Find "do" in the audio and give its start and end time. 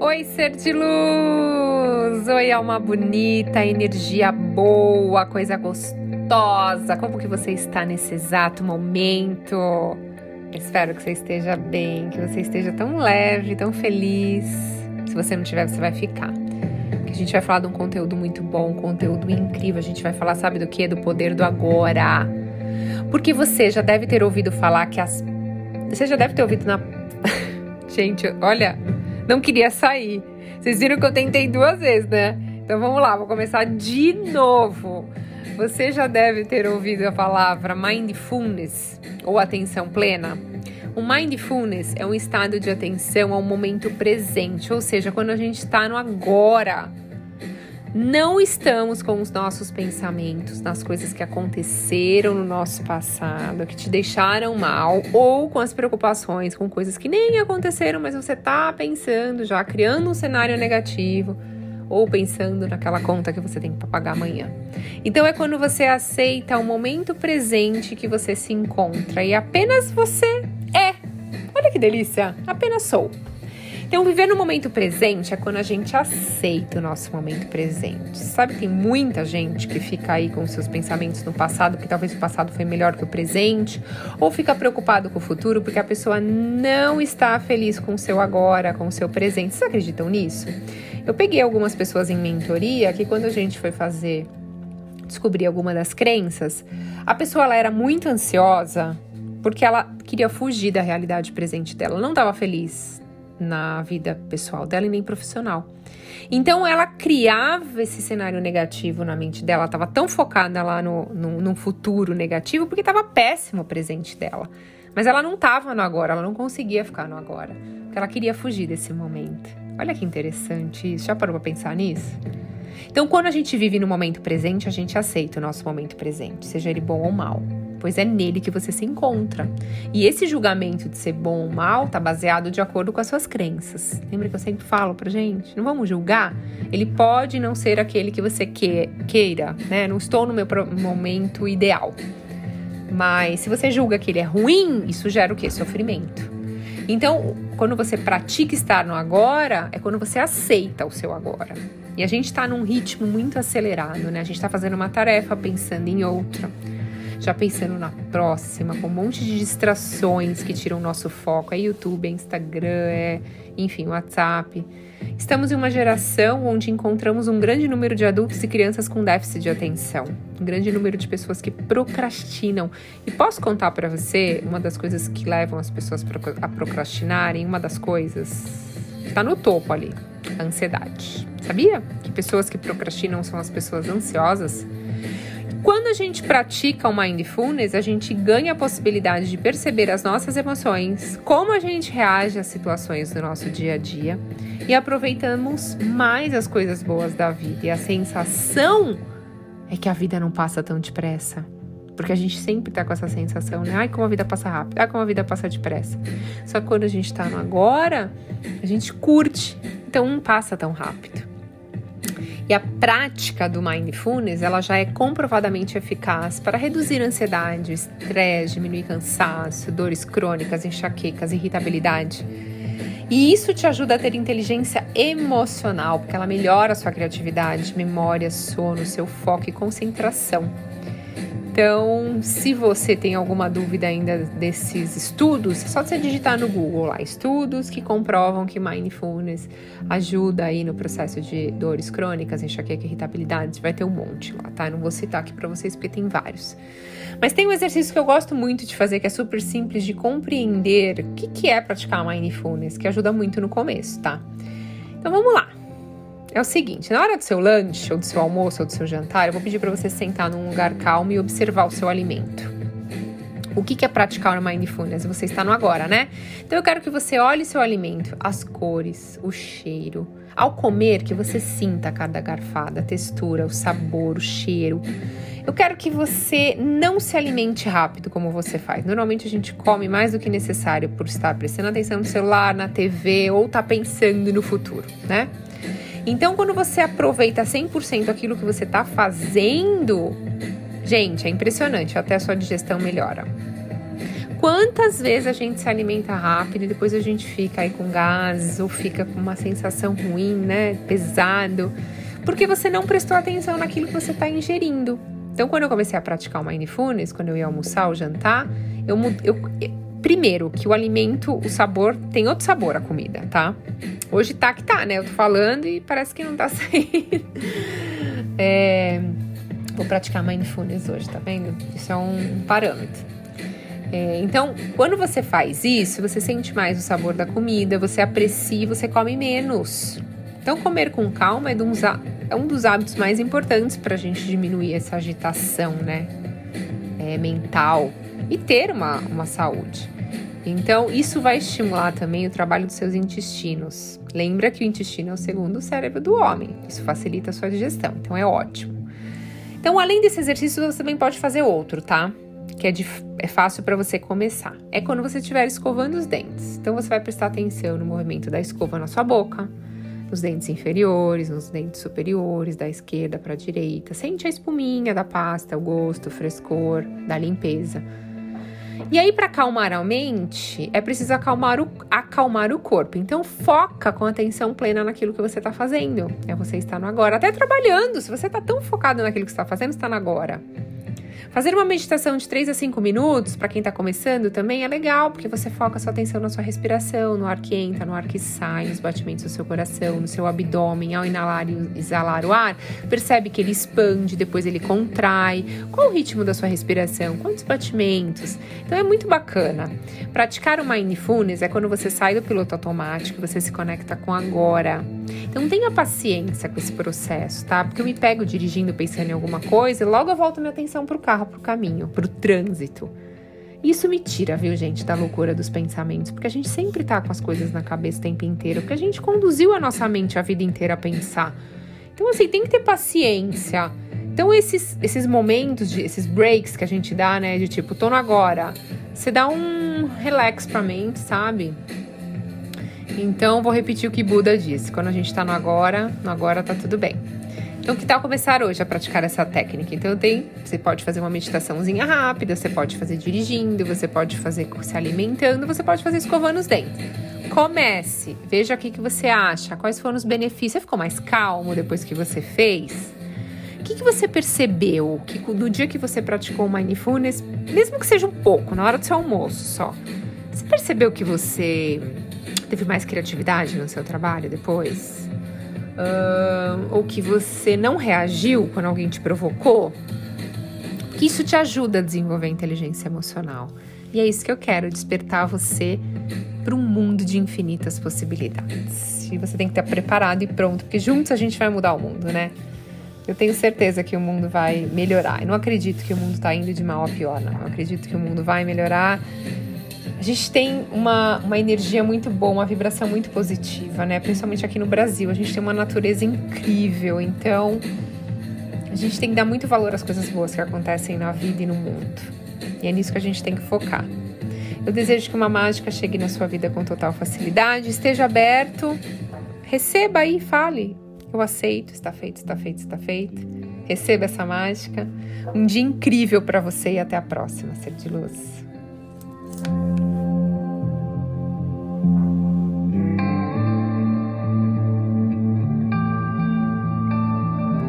20.58-20.66, 20.86-20.98, 21.34-21.42, 193.12-193.22, 213.48-213.62, 257.16-257.22, 257.98-258.04, 258.66-258.72, 280.12-280.18, 346.00-346.14, 389.24-389.30, 402.14-402.22, 458.76-458.84